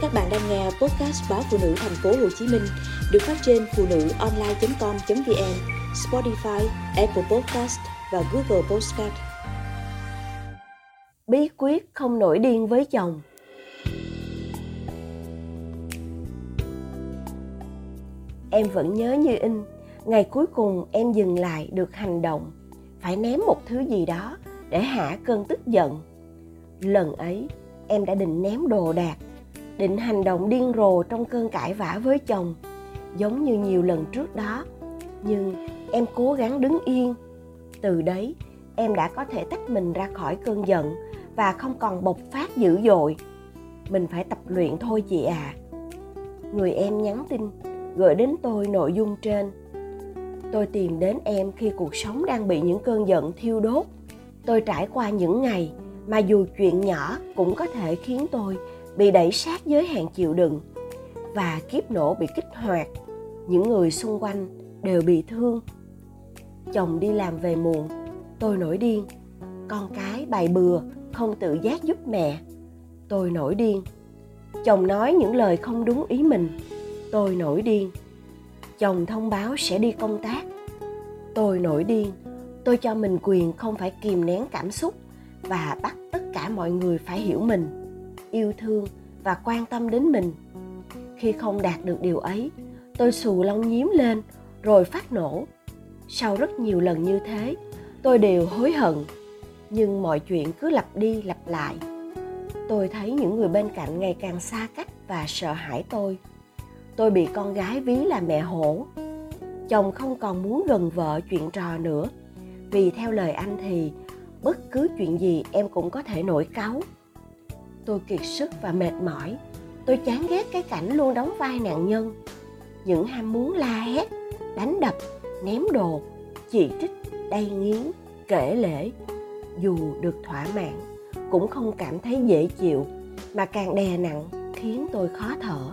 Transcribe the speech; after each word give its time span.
Các 0.00 0.14
bạn 0.14 0.28
đang 0.30 0.40
nghe 0.48 0.64
podcast 0.64 1.30
báo 1.30 1.42
phụ 1.50 1.58
nữ 1.62 1.74
thành 1.76 1.92
phố 2.02 2.10
Hồ 2.10 2.28
Chí 2.38 2.46
Minh 2.46 2.62
được 3.12 3.18
phát 3.22 3.36
trên 3.42 3.66
phụ 3.76 3.86
nữ 3.90 4.08
online.com.vn, 4.18 5.54
Spotify, 5.94 6.66
Apple 6.96 7.22
Podcast 7.30 7.78
và 8.12 8.22
Google 8.32 8.62
Podcast. 8.70 9.12
Bí 11.26 11.48
quyết 11.56 11.94
không 11.94 12.18
nổi 12.18 12.38
điên 12.38 12.66
với 12.66 12.84
chồng. 12.84 13.20
Em 18.50 18.68
vẫn 18.72 18.94
nhớ 18.94 19.12
như 19.12 19.36
in, 19.40 19.64
ngày 20.04 20.24
cuối 20.24 20.46
cùng 20.46 20.84
em 20.92 21.12
dừng 21.12 21.38
lại 21.38 21.68
được 21.72 21.94
hành 21.94 22.22
động, 22.22 22.52
phải 23.00 23.16
ném 23.16 23.40
một 23.46 23.62
thứ 23.66 23.80
gì 23.80 24.06
đó 24.06 24.36
để 24.70 24.80
hạ 24.80 25.18
cơn 25.24 25.44
tức 25.44 25.66
giận. 25.66 26.00
Lần 26.80 27.16
ấy, 27.16 27.48
em 27.88 28.04
đã 28.04 28.14
định 28.14 28.42
ném 28.42 28.68
đồ 28.68 28.92
đạc 28.92 29.16
định 29.78 29.96
hành 29.96 30.24
động 30.24 30.48
điên 30.48 30.72
rồ 30.76 31.02
trong 31.02 31.24
cơn 31.24 31.48
cãi 31.48 31.74
vã 31.74 32.00
với 32.04 32.18
chồng, 32.18 32.54
giống 33.16 33.44
như 33.44 33.58
nhiều 33.58 33.82
lần 33.82 34.04
trước 34.12 34.36
đó. 34.36 34.64
Nhưng 35.22 35.66
em 35.92 36.04
cố 36.14 36.32
gắng 36.32 36.60
đứng 36.60 36.78
yên. 36.84 37.14
Từ 37.80 38.02
đấy, 38.02 38.34
em 38.76 38.94
đã 38.94 39.08
có 39.08 39.24
thể 39.24 39.44
tách 39.44 39.70
mình 39.70 39.92
ra 39.92 40.08
khỏi 40.12 40.36
cơn 40.36 40.66
giận 40.66 40.94
và 41.36 41.52
không 41.52 41.74
còn 41.78 42.04
bộc 42.04 42.18
phát 42.32 42.56
dữ 42.56 42.78
dội. 42.84 43.16
Mình 43.90 44.06
phải 44.06 44.24
tập 44.24 44.38
luyện 44.46 44.78
thôi 44.78 45.04
chị 45.08 45.24
à 45.24 45.54
người 46.52 46.72
em 46.72 47.02
nhắn 47.02 47.24
tin, 47.28 47.50
gửi 47.96 48.14
đến 48.14 48.36
tôi 48.42 48.66
nội 48.66 48.92
dung 48.92 49.16
trên. 49.22 49.50
Tôi 50.52 50.66
tìm 50.66 51.00
đến 51.00 51.18
em 51.24 51.52
khi 51.52 51.72
cuộc 51.76 51.94
sống 51.94 52.24
đang 52.26 52.48
bị 52.48 52.60
những 52.60 52.78
cơn 52.78 53.08
giận 53.08 53.32
thiêu 53.36 53.60
đốt. 53.60 53.86
Tôi 54.46 54.60
trải 54.60 54.88
qua 54.92 55.10
những 55.10 55.42
ngày 55.42 55.72
mà 56.06 56.18
dù 56.18 56.46
chuyện 56.58 56.80
nhỏ 56.80 57.16
cũng 57.36 57.54
có 57.54 57.66
thể 57.66 57.94
khiến 57.94 58.26
tôi 58.30 58.56
bị 58.98 59.10
đẩy 59.10 59.32
sát 59.32 59.66
giới 59.66 59.86
hạn 59.86 60.06
chịu 60.14 60.34
đựng 60.34 60.60
và 61.34 61.60
kiếp 61.70 61.90
nổ 61.90 62.14
bị 62.14 62.26
kích 62.36 62.44
hoạt. 62.54 62.88
Những 63.48 63.68
người 63.68 63.90
xung 63.90 64.22
quanh 64.22 64.48
đều 64.82 65.02
bị 65.02 65.22
thương. 65.28 65.60
Chồng 66.72 67.00
đi 67.00 67.12
làm 67.12 67.38
về 67.38 67.56
muộn, 67.56 67.88
tôi 68.38 68.56
nổi 68.56 68.78
điên. 68.78 69.04
Con 69.68 69.90
cái 69.94 70.26
bày 70.26 70.48
bừa, 70.48 70.80
không 71.12 71.34
tự 71.40 71.58
giác 71.62 71.82
giúp 71.82 72.08
mẹ. 72.08 72.38
Tôi 73.08 73.30
nổi 73.30 73.54
điên. 73.54 73.82
Chồng 74.64 74.86
nói 74.86 75.12
những 75.12 75.36
lời 75.36 75.56
không 75.56 75.84
đúng 75.84 76.04
ý 76.08 76.22
mình. 76.22 76.58
Tôi 77.12 77.34
nổi 77.34 77.62
điên. 77.62 77.90
Chồng 78.78 79.06
thông 79.06 79.30
báo 79.30 79.56
sẽ 79.56 79.78
đi 79.78 79.92
công 79.92 80.22
tác. 80.22 80.42
Tôi 81.34 81.58
nổi 81.58 81.84
điên. 81.84 82.12
Tôi 82.64 82.76
cho 82.76 82.94
mình 82.94 83.18
quyền 83.22 83.52
không 83.52 83.76
phải 83.76 83.92
kìm 84.02 84.26
nén 84.26 84.44
cảm 84.50 84.70
xúc 84.70 84.94
và 85.42 85.76
bắt 85.82 85.96
tất 86.12 86.22
cả 86.34 86.48
mọi 86.48 86.70
người 86.70 86.98
phải 86.98 87.20
hiểu 87.20 87.40
mình 87.40 87.87
yêu 88.30 88.52
thương 88.58 88.86
và 89.24 89.34
quan 89.44 89.66
tâm 89.66 89.90
đến 89.90 90.12
mình. 90.12 90.32
Khi 91.16 91.32
không 91.32 91.62
đạt 91.62 91.84
được 91.84 92.00
điều 92.00 92.18
ấy, 92.18 92.50
tôi 92.98 93.12
xù 93.12 93.42
lông 93.42 93.68
nhím 93.68 93.90
lên, 93.94 94.22
rồi 94.62 94.84
phát 94.84 95.12
nổ. 95.12 95.46
Sau 96.08 96.36
rất 96.36 96.60
nhiều 96.60 96.80
lần 96.80 97.02
như 97.02 97.18
thế, 97.26 97.56
tôi 98.02 98.18
đều 98.18 98.46
hối 98.46 98.72
hận, 98.72 98.94
nhưng 99.70 100.02
mọi 100.02 100.20
chuyện 100.20 100.52
cứ 100.60 100.70
lặp 100.70 100.96
đi 100.96 101.22
lặp 101.22 101.48
lại. 101.48 101.76
Tôi 102.68 102.88
thấy 102.88 103.12
những 103.12 103.36
người 103.36 103.48
bên 103.48 103.68
cạnh 103.74 104.00
ngày 104.00 104.16
càng 104.20 104.40
xa 104.40 104.68
cách 104.76 104.88
và 105.08 105.24
sợ 105.28 105.52
hãi 105.52 105.84
tôi. 105.90 106.18
Tôi 106.96 107.10
bị 107.10 107.26
con 107.26 107.54
gái 107.54 107.80
ví 107.80 107.96
là 107.96 108.20
mẹ 108.20 108.40
hổ. 108.40 108.86
Chồng 109.68 109.92
không 109.92 110.18
còn 110.18 110.42
muốn 110.42 110.66
gần 110.68 110.90
vợ 110.90 111.20
chuyện 111.30 111.50
trò 111.50 111.78
nữa. 111.78 112.08
Vì 112.70 112.90
theo 112.90 113.10
lời 113.10 113.32
anh 113.32 113.56
thì, 113.60 113.92
bất 114.42 114.70
cứ 114.70 114.88
chuyện 114.98 115.20
gì 115.20 115.44
em 115.52 115.68
cũng 115.68 115.90
có 115.90 116.02
thể 116.02 116.22
nổi 116.22 116.48
cáu 116.54 116.80
tôi 117.88 118.00
kiệt 118.06 118.20
sức 118.24 118.50
và 118.62 118.72
mệt 118.72 118.92
mỏi. 119.04 119.36
Tôi 119.86 119.96
chán 119.96 120.26
ghét 120.30 120.46
cái 120.52 120.62
cảnh 120.62 120.96
luôn 120.96 121.14
đóng 121.14 121.34
vai 121.38 121.58
nạn 121.58 121.88
nhân. 121.88 122.14
Những 122.84 123.06
ham 123.06 123.32
muốn 123.32 123.52
la 123.52 123.80
hét, 123.80 124.08
đánh 124.56 124.80
đập, 124.80 124.94
ném 125.44 125.62
đồ, 125.72 126.00
chỉ 126.50 126.70
trích, 126.80 126.90
đay 127.30 127.46
nghiến, 127.50 127.78
kể 128.28 128.54
lễ 128.54 128.90
dù 129.60 129.76
được 130.00 130.16
thỏa 130.24 130.46
mãn, 130.54 130.72
cũng 131.30 131.48
không 131.48 131.72
cảm 131.72 131.98
thấy 131.98 132.18
dễ 132.26 132.46
chịu, 132.46 132.86
mà 133.34 133.44
càng 133.44 133.74
đè 133.74 133.96
nặng, 133.96 134.28
khiến 134.54 134.86
tôi 134.92 135.08
khó 135.08 135.34
thở. 135.40 135.70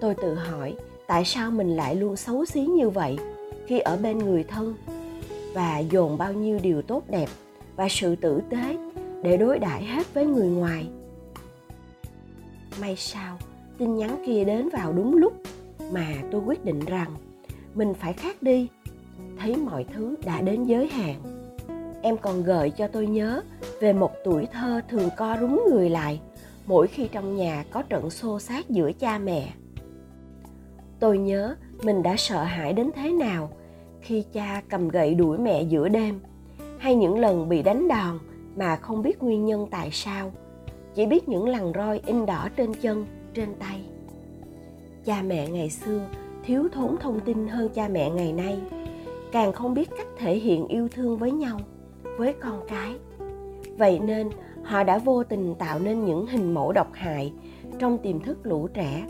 Tôi 0.00 0.14
tự 0.14 0.34
hỏi, 0.34 0.74
tại 1.06 1.24
sao 1.24 1.50
mình 1.50 1.76
lại 1.76 1.94
luôn 1.94 2.16
xấu 2.16 2.44
xí 2.44 2.60
như 2.60 2.90
vậy 2.90 3.18
khi 3.66 3.78
ở 3.78 3.96
bên 3.96 4.18
người 4.18 4.44
thân? 4.44 4.74
Và 5.54 5.78
dồn 5.78 6.18
bao 6.18 6.32
nhiêu 6.32 6.58
điều 6.62 6.82
tốt 6.82 7.02
đẹp 7.08 7.28
và 7.76 7.88
sự 7.90 8.16
tử 8.16 8.40
tế 8.50 8.76
để 9.22 9.36
đối 9.36 9.58
đãi 9.58 9.84
hết 9.84 10.14
với 10.14 10.26
người 10.26 10.48
ngoài. 10.48 10.88
May 12.80 12.96
sao, 12.96 13.38
tin 13.78 13.96
nhắn 13.96 14.22
kia 14.26 14.44
đến 14.44 14.68
vào 14.68 14.92
đúng 14.92 15.16
lúc 15.16 15.32
mà 15.92 16.06
tôi 16.30 16.40
quyết 16.40 16.64
định 16.64 16.80
rằng 16.80 17.10
mình 17.74 17.94
phải 17.94 18.12
khác 18.12 18.42
đi. 18.42 18.68
Thấy 19.38 19.56
mọi 19.56 19.84
thứ 19.84 20.14
đã 20.24 20.40
đến 20.40 20.64
giới 20.64 20.88
hạn, 20.88 21.22
em 22.02 22.16
còn 22.16 22.42
gợi 22.42 22.70
cho 22.70 22.88
tôi 22.88 23.06
nhớ 23.06 23.42
về 23.80 23.92
một 23.92 24.12
tuổi 24.24 24.46
thơ 24.52 24.80
thường 24.88 25.08
co 25.16 25.36
rúm 25.40 25.60
người 25.70 25.90
lại 25.90 26.20
mỗi 26.66 26.86
khi 26.86 27.08
trong 27.12 27.36
nhà 27.36 27.64
có 27.70 27.82
trận 27.82 28.10
xô 28.10 28.40
xát 28.40 28.70
giữa 28.70 28.92
cha 28.92 29.18
mẹ. 29.18 29.52
Tôi 31.00 31.18
nhớ 31.18 31.56
mình 31.82 32.02
đã 32.02 32.16
sợ 32.16 32.42
hãi 32.42 32.72
đến 32.72 32.90
thế 32.94 33.12
nào 33.12 33.50
khi 34.00 34.24
cha 34.32 34.62
cầm 34.68 34.88
gậy 34.88 35.14
đuổi 35.14 35.38
mẹ 35.38 35.62
giữa 35.62 35.88
đêm, 35.88 36.20
hay 36.78 36.94
những 36.94 37.18
lần 37.18 37.48
bị 37.48 37.62
đánh 37.62 37.88
đòn 37.88 38.18
mà 38.56 38.76
không 38.76 39.02
biết 39.02 39.22
nguyên 39.22 39.44
nhân 39.44 39.66
tại 39.70 39.90
sao. 39.92 40.32
Chỉ 40.94 41.06
biết 41.06 41.28
những 41.28 41.48
lằn 41.48 41.72
roi 41.74 42.00
in 42.06 42.26
đỏ 42.26 42.48
trên 42.56 42.74
chân, 42.74 43.06
trên 43.34 43.54
tay. 43.58 43.84
Cha 45.04 45.22
mẹ 45.22 45.48
ngày 45.48 45.70
xưa 45.70 46.00
thiếu 46.44 46.68
thốn 46.72 46.96
thông 47.00 47.20
tin 47.20 47.48
hơn 47.48 47.68
cha 47.74 47.88
mẹ 47.88 48.10
ngày 48.10 48.32
nay. 48.32 48.58
Càng 49.32 49.52
không 49.52 49.74
biết 49.74 49.90
cách 49.98 50.06
thể 50.18 50.38
hiện 50.38 50.68
yêu 50.68 50.88
thương 50.88 51.18
với 51.18 51.32
nhau, 51.32 51.60
với 52.18 52.32
con 52.32 52.60
cái. 52.68 52.94
Vậy 53.78 53.98
nên, 53.98 54.30
họ 54.62 54.84
đã 54.84 54.98
vô 54.98 55.24
tình 55.24 55.54
tạo 55.54 55.78
nên 55.78 56.04
những 56.04 56.26
hình 56.26 56.54
mẫu 56.54 56.72
độc 56.72 56.88
hại 56.92 57.32
trong 57.78 57.98
tiềm 57.98 58.20
thức 58.20 58.38
lũ 58.42 58.68
trẻ. 58.74 59.06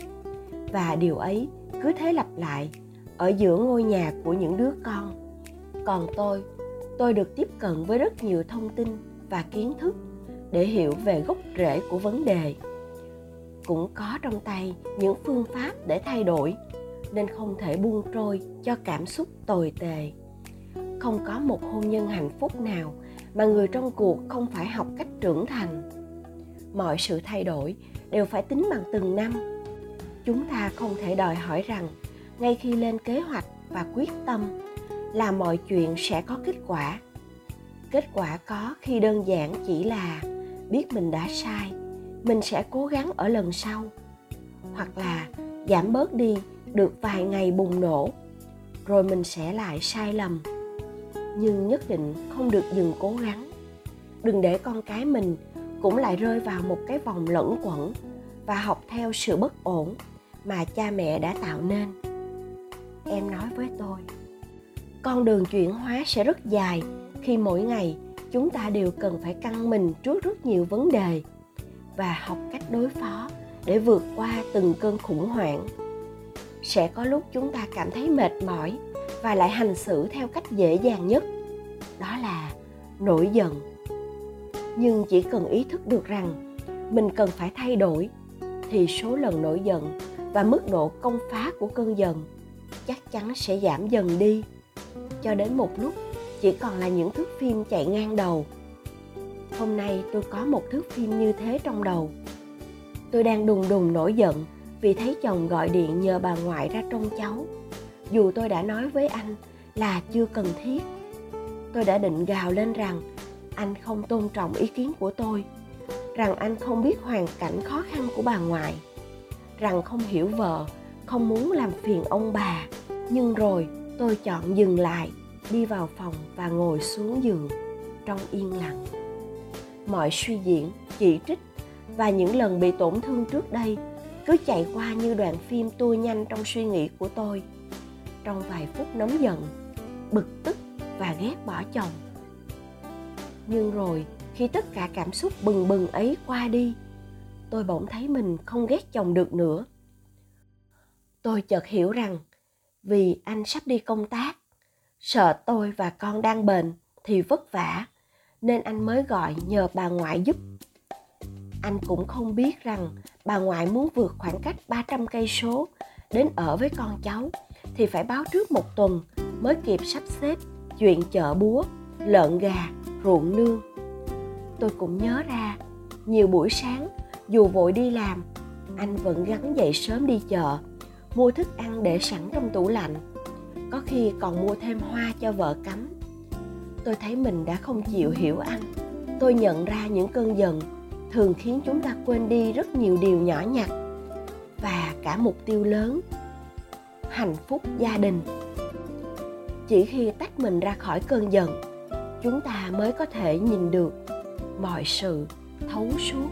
Và 0.71 0.95
điều 0.95 1.17
ấy 1.17 1.47
cứ 1.83 1.93
thế 1.93 2.13
lặp 2.13 2.27
lại 2.37 2.69
ở 3.17 3.27
giữa 3.27 3.57
ngôi 3.57 3.83
nhà 3.83 4.13
của 4.23 4.33
những 4.33 4.57
đứa 4.57 4.71
con. 4.83 5.33
Còn 5.85 6.07
tôi 6.15 6.43
tôi 6.97 7.13
được 7.13 7.35
tiếp 7.35 7.47
cận 7.59 7.83
với 7.83 7.97
rất 7.97 8.23
nhiều 8.23 8.43
thông 8.47 8.69
tin 8.69 8.87
và 9.29 9.45
kiến 9.51 9.73
thức 9.79 9.95
để 10.51 10.65
hiểu 10.65 10.91
về 11.05 11.21
gốc 11.21 11.37
rễ 11.57 11.81
của 11.89 11.97
vấn 11.97 12.25
đề. 12.25 12.55
Cũng 13.65 13.89
có 13.93 14.19
trong 14.21 14.39
tay 14.39 14.75
những 14.99 15.15
phương 15.23 15.43
pháp 15.53 15.71
để 15.87 15.99
thay 16.05 16.23
đổi, 16.23 16.55
nên 17.11 17.27
không 17.27 17.55
thể 17.59 17.77
buông 17.77 18.03
trôi 18.13 18.41
cho 18.63 18.75
cảm 18.83 19.05
xúc 19.05 19.27
tồi 19.45 19.73
tệ. 19.79 20.11
Không 20.99 21.19
có 21.25 21.39
một 21.39 21.61
hôn 21.63 21.89
nhân 21.89 22.07
hạnh 22.07 22.29
phúc 22.39 22.61
nào 22.61 22.93
mà 23.33 23.45
người 23.45 23.67
trong 23.67 23.91
cuộc 23.91 24.19
không 24.27 24.47
phải 24.53 24.67
học 24.67 24.87
cách 24.97 25.07
trưởng 25.21 25.45
thành. 25.45 25.89
Mọi 26.73 26.97
sự 26.99 27.21
thay 27.23 27.43
đổi 27.43 27.75
đều 28.09 28.25
phải 28.25 28.41
tính 28.41 28.67
bằng 28.69 28.83
từng 28.93 29.15
năm. 29.15 29.33
Chúng 30.25 30.47
ta 30.51 30.71
không 30.75 30.95
thể 31.01 31.15
đòi 31.15 31.35
hỏi 31.35 31.61
rằng 31.61 31.87
ngay 32.39 32.55
khi 32.55 32.73
lên 32.73 32.97
kế 32.99 33.19
hoạch 33.19 33.45
và 33.69 33.85
quyết 33.93 34.09
tâm 34.25 34.59
là 35.13 35.31
mọi 35.31 35.57
chuyện 35.57 35.93
sẽ 35.97 36.21
có 36.21 36.39
kết 36.45 36.55
quả 36.67 36.99
kết 37.91 38.05
quả 38.13 38.37
có 38.45 38.75
khi 38.81 38.99
đơn 38.99 39.27
giản 39.27 39.53
chỉ 39.67 39.83
là 39.83 40.21
biết 40.69 40.93
mình 40.93 41.11
đã 41.11 41.27
sai, 41.29 41.71
mình 42.23 42.41
sẽ 42.41 42.63
cố 42.69 42.85
gắng 42.85 43.11
ở 43.17 43.27
lần 43.27 43.51
sau. 43.51 43.83
Hoặc 44.73 44.97
là 44.97 45.27
giảm 45.67 45.93
bớt 45.93 46.13
đi 46.13 46.35
được 46.73 46.93
vài 47.01 47.23
ngày 47.23 47.51
bùng 47.51 47.81
nổ, 47.81 48.09
rồi 48.85 49.03
mình 49.03 49.23
sẽ 49.23 49.53
lại 49.53 49.79
sai 49.81 50.13
lầm. 50.13 50.41
Nhưng 51.37 51.67
nhất 51.67 51.89
định 51.89 52.13
không 52.35 52.51
được 52.51 52.63
dừng 52.73 52.93
cố 52.99 53.15
gắng. 53.21 53.49
Đừng 54.23 54.41
để 54.41 54.57
con 54.57 54.81
cái 54.81 55.05
mình 55.05 55.37
cũng 55.81 55.97
lại 55.97 56.15
rơi 56.15 56.39
vào 56.39 56.61
một 56.61 56.79
cái 56.87 56.99
vòng 56.99 57.27
lẫn 57.29 57.57
quẩn 57.63 57.93
và 58.45 58.55
học 58.55 58.83
theo 58.89 59.13
sự 59.13 59.37
bất 59.37 59.63
ổn 59.63 59.95
mà 60.45 60.65
cha 60.65 60.91
mẹ 60.91 61.19
đã 61.19 61.35
tạo 61.41 61.61
nên. 61.61 61.87
Em 63.05 63.31
nói 63.31 63.45
với 63.55 63.67
tôi, 63.77 63.99
con 65.01 65.25
đường 65.25 65.45
chuyển 65.45 65.71
hóa 65.71 66.03
sẽ 66.05 66.23
rất 66.23 66.45
dài 66.45 66.81
khi 67.21 67.37
mỗi 67.37 67.61
ngày, 67.61 67.97
chúng 68.31 68.49
ta 68.49 68.69
đều 68.69 68.91
cần 68.91 69.19
phải 69.23 69.33
căng 69.33 69.69
mình 69.69 69.93
trước 70.03 70.23
rất 70.23 70.45
nhiều 70.45 70.65
vấn 70.69 70.91
đề 70.91 71.21
và 71.97 72.19
học 72.25 72.37
cách 72.51 72.71
đối 72.71 72.89
phó 72.89 73.29
để 73.65 73.79
vượt 73.79 74.03
qua 74.15 74.43
từng 74.53 74.73
cơn 74.79 74.97
khủng 74.97 75.29
hoảng. 75.29 75.67
Sẽ 76.63 76.87
có 76.87 77.03
lúc 77.05 77.23
chúng 77.33 77.51
ta 77.51 77.67
cảm 77.75 77.91
thấy 77.91 78.09
mệt 78.09 78.31
mỏi 78.45 78.77
và 79.21 79.35
lại 79.35 79.49
hành 79.49 79.75
xử 79.75 80.07
theo 80.07 80.27
cách 80.27 80.51
dễ 80.51 80.75
dàng 80.75 81.07
nhất, 81.07 81.23
đó 81.99 82.17
là 82.21 82.51
nổi 82.99 83.29
giận. 83.33 83.77
Nhưng 84.77 85.05
chỉ 85.09 85.21
cần 85.21 85.45
ý 85.45 85.63
thức 85.63 85.87
được 85.87 86.05
rằng 86.05 86.57
mình 86.91 87.09
cần 87.09 87.29
phải 87.29 87.51
thay 87.55 87.75
đổi, 87.75 88.09
thì 88.69 88.87
số 88.87 89.15
lần 89.15 89.41
nổi 89.41 89.61
giận 89.63 89.99
và 90.33 90.43
mức 90.43 90.71
độ 90.71 90.91
công 91.01 91.19
phá 91.31 91.51
của 91.59 91.67
cơn 91.67 91.97
giận 91.97 92.23
chắc 92.87 93.11
chắn 93.11 93.35
sẽ 93.35 93.59
giảm 93.59 93.87
dần 93.87 94.19
đi. 94.19 94.43
Cho 95.21 95.33
đến 95.33 95.57
một 95.57 95.69
lúc 95.81 95.93
chỉ 96.41 96.51
còn 96.51 96.79
là 96.79 96.87
những 96.87 97.11
thước 97.11 97.27
phim 97.39 97.63
chạy 97.63 97.85
ngang 97.85 98.15
đầu. 98.15 98.45
Hôm 99.59 99.77
nay 99.77 100.03
tôi 100.13 100.21
có 100.21 100.45
một 100.45 100.63
thước 100.71 100.91
phim 100.91 101.19
như 101.19 101.31
thế 101.31 101.59
trong 101.63 101.83
đầu. 101.83 102.11
Tôi 103.11 103.23
đang 103.23 103.45
đùng 103.45 103.69
đùng 103.69 103.93
nổi 103.93 104.13
giận 104.13 104.45
vì 104.81 104.93
thấy 104.93 105.15
chồng 105.23 105.47
gọi 105.47 105.69
điện 105.69 106.01
nhờ 106.01 106.19
bà 106.19 106.35
ngoại 106.35 106.69
ra 106.69 106.83
trông 106.91 107.09
cháu. 107.17 107.45
Dù 108.11 108.31
tôi 108.31 108.49
đã 108.49 108.61
nói 108.61 108.89
với 108.89 109.07
anh 109.07 109.35
là 109.75 110.01
chưa 110.11 110.25
cần 110.25 110.45
thiết, 110.63 110.83
tôi 111.73 111.83
đã 111.83 111.97
định 111.97 112.25
gào 112.25 112.51
lên 112.51 112.73
rằng 112.73 113.01
anh 113.55 113.75
không 113.81 114.03
tôn 114.03 114.29
trọng 114.29 114.53
ý 114.53 114.67
kiến 114.67 114.91
của 114.99 115.11
tôi, 115.11 115.43
rằng 116.15 116.35
anh 116.35 116.55
không 116.55 116.83
biết 116.83 117.01
hoàn 117.01 117.27
cảnh 117.39 117.61
khó 117.61 117.83
khăn 117.91 118.07
của 118.15 118.21
bà 118.21 118.37
ngoại, 118.37 118.73
rằng 119.59 119.81
không 119.81 119.99
hiểu 119.99 120.27
vợ, 120.27 120.65
không 121.05 121.29
muốn 121.29 121.51
làm 121.51 121.71
phiền 121.83 122.03
ông 122.03 122.33
bà. 122.33 122.65
Nhưng 123.09 123.33
rồi 123.33 123.67
tôi 123.99 124.15
chọn 124.15 124.57
dừng 124.57 124.79
lại 124.79 125.11
đi 125.51 125.65
vào 125.65 125.89
phòng 125.97 126.13
và 126.35 126.47
ngồi 126.47 126.81
xuống 126.81 127.23
giường 127.23 127.49
trong 128.05 128.19
yên 128.31 128.57
lặng. 128.57 128.85
Mọi 129.87 130.09
suy 130.11 130.39
diễn, 130.43 130.71
chỉ 130.99 131.19
trích 131.27 131.39
và 131.97 132.09
những 132.09 132.35
lần 132.35 132.59
bị 132.59 132.71
tổn 132.71 133.01
thương 133.01 133.25
trước 133.25 133.51
đây 133.51 133.77
cứ 134.25 134.37
chạy 134.45 134.67
qua 134.73 134.93
như 134.93 135.13
đoạn 135.13 135.35
phim 135.47 135.69
tua 135.69 135.93
nhanh 135.93 136.25
trong 136.25 136.45
suy 136.45 136.65
nghĩ 136.65 136.89
của 136.99 137.07
tôi. 137.07 137.43
Trong 138.23 138.43
vài 138.49 138.67
phút 138.73 138.95
nóng 138.95 139.21
giận, 139.21 139.47
bực 140.11 140.27
tức 140.43 140.57
và 140.97 141.15
ghét 141.21 141.35
bỏ 141.45 141.63
chồng. 141.73 141.89
Nhưng 143.47 143.71
rồi, 143.71 144.05
khi 144.33 144.47
tất 144.47 144.65
cả 144.73 144.89
cảm 144.93 145.13
xúc 145.13 145.33
bừng 145.43 145.67
bừng 145.67 145.87
ấy 145.87 146.17
qua 146.25 146.47
đi, 146.47 146.73
tôi 147.49 147.63
bỗng 147.63 147.85
thấy 147.87 148.07
mình 148.07 148.37
không 148.45 148.65
ghét 148.67 148.91
chồng 148.91 149.13
được 149.13 149.33
nữa. 149.33 149.65
Tôi 151.21 151.41
chợt 151.41 151.65
hiểu 151.65 151.91
rằng, 151.91 152.17
vì 152.83 153.21
anh 153.23 153.45
sắp 153.45 153.63
đi 153.65 153.79
công 153.79 154.05
tác 154.05 154.37
sợ 154.99 155.33
tôi 155.45 155.71
và 155.71 155.89
con 155.89 156.21
đang 156.21 156.45
bệnh 156.45 156.73
thì 157.03 157.21
vất 157.21 157.51
vả 157.51 157.85
nên 158.41 158.63
anh 158.63 158.85
mới 158.85 159.03
gọi 159.03 159.35
nhờ 159.47 159.67
bà 159.73 159.87
ngoại 159.87 160.21
giúp 160.21 160.35
anh 161.61 161.79
cũng 161.87 162.07
không 162.07 162.35
biết 162.35 162.63
rằng 162.63 162.89
bà 163.25 163.37
ngoại 163.37 163.65
muốn 163.65 163.87
vượt 163.95 164.15
khoảng 164.17 164.41
cách 164.41 164.55
300 164.67 165.07
cây 165.07 165.27
số 165.27 165.67
đến 166.13 166.27
ở 166.35 166.57
với 166.57 166.69
con 166.69 166.99
cháu 167.03 167.29
thì 167.75 167.85
phải 167.85 168.03
báo 168.03 168.23
trước 168.31 168.51
một 168.51 168.75
tuần 168.75 169.01
mới 169.41 169.55
kịp 169.55 169.79
sắp 169.85 170.03
xếp 170.07 170.37
chuyện 170.79 171.01
chợ 171.11 171.33
búa, 171.33 171.63
lợn 171.99 172.37
gà, 172.37 172.69
ruộng 173.03 173.35
nương. 173.35 173.61
Tôi 174.59 174.69
cũng 174.77 174.97
nhớ 174.97 175.23
ra, 175.27 175.57
nhiều 176.05 176.27
buổi 176.27 176.49
sáng 176.49 176.87
dù 177.27 177.47
vội 177.47 177.71
đi 177.71 177.89
làm, 177.89 178.23
anh 178.77 178.95
vẫn 178.95 179.23
gắng 179.23 179.57
dậy 179.57 179.73
sớm 179.73 180.07
đi 180.07 180.21
chợ, 180.29 180.57
mua 181.15 181.31
thức 181.31 181.57
ăn 181.57 181.83
để 181.83 181.99
sẵn 181.99 182.29
trong 182.33 182.49
tủ 182.53 182.69
lạnh. 182.69 182.95
Có 183.71 183.81
khi 183.85 184.11
còn 184.19 184.47
mua 184.47 184.55
thêm 184.55 184.79
hoa 184.79 185.13
cho 185.19 185.31
vợ 185.31 185.55
cắm. 185.63 185.87
Tôi 186.83 186.95
thấy 186.95 187.15
mình 187.15 187.45
đã 187.45 187.55
không 187.55 187.83
chịu 187.83 188.11
hiểu 188.11 188.39
anh. 188.39 188.61
Tôi 189.19 189.33
nhận 189.33 189.65
ra 189.65 189.87
những 189.87 190.07
cơn 190.07 190.37
giận 190.37 190.61
thường 191.11 191.33
khiến 191.33 191.61
chúng 191.65 191.81
ta 191.81 191.95
quên 192.05 192.29
đi 192.29 192.53
rất 192.53 192.75
nhiều 192.75 192.97
điều 193.01 193.17
nhỏ 193.19 193.41
nhặt 193.41 193.69
và 194.61 194.93
cả 195.03 195.17
mục 195.17 195.35
tiêu 195.45 195.63
lớn, 195.63 195.99
hạnh 197.09 197.35
phúc 197.47 197.61
gia 197.77 197.97
đình 197.97 198.21
chỉ 199.67 199.85
khi 199.85 200.11
tách 200.11 200.39
mình 200.39 200.59
ra 200.59 200.75
khỏi 200.79 200.99
cơn 200.99 201.33
giận, 201.33 201.61
chúng 202.23 202.41
ta 202.41 202.69
mới 202.71 202.91
có 202.91 203.05
thể 203.05 203.39
nhìn 203.39 203.71
được 203.71 203.93
mọi 204.61 204.83
sự 204.85 205.25
thấu 205.69 205.87
suốt 205.99 206.29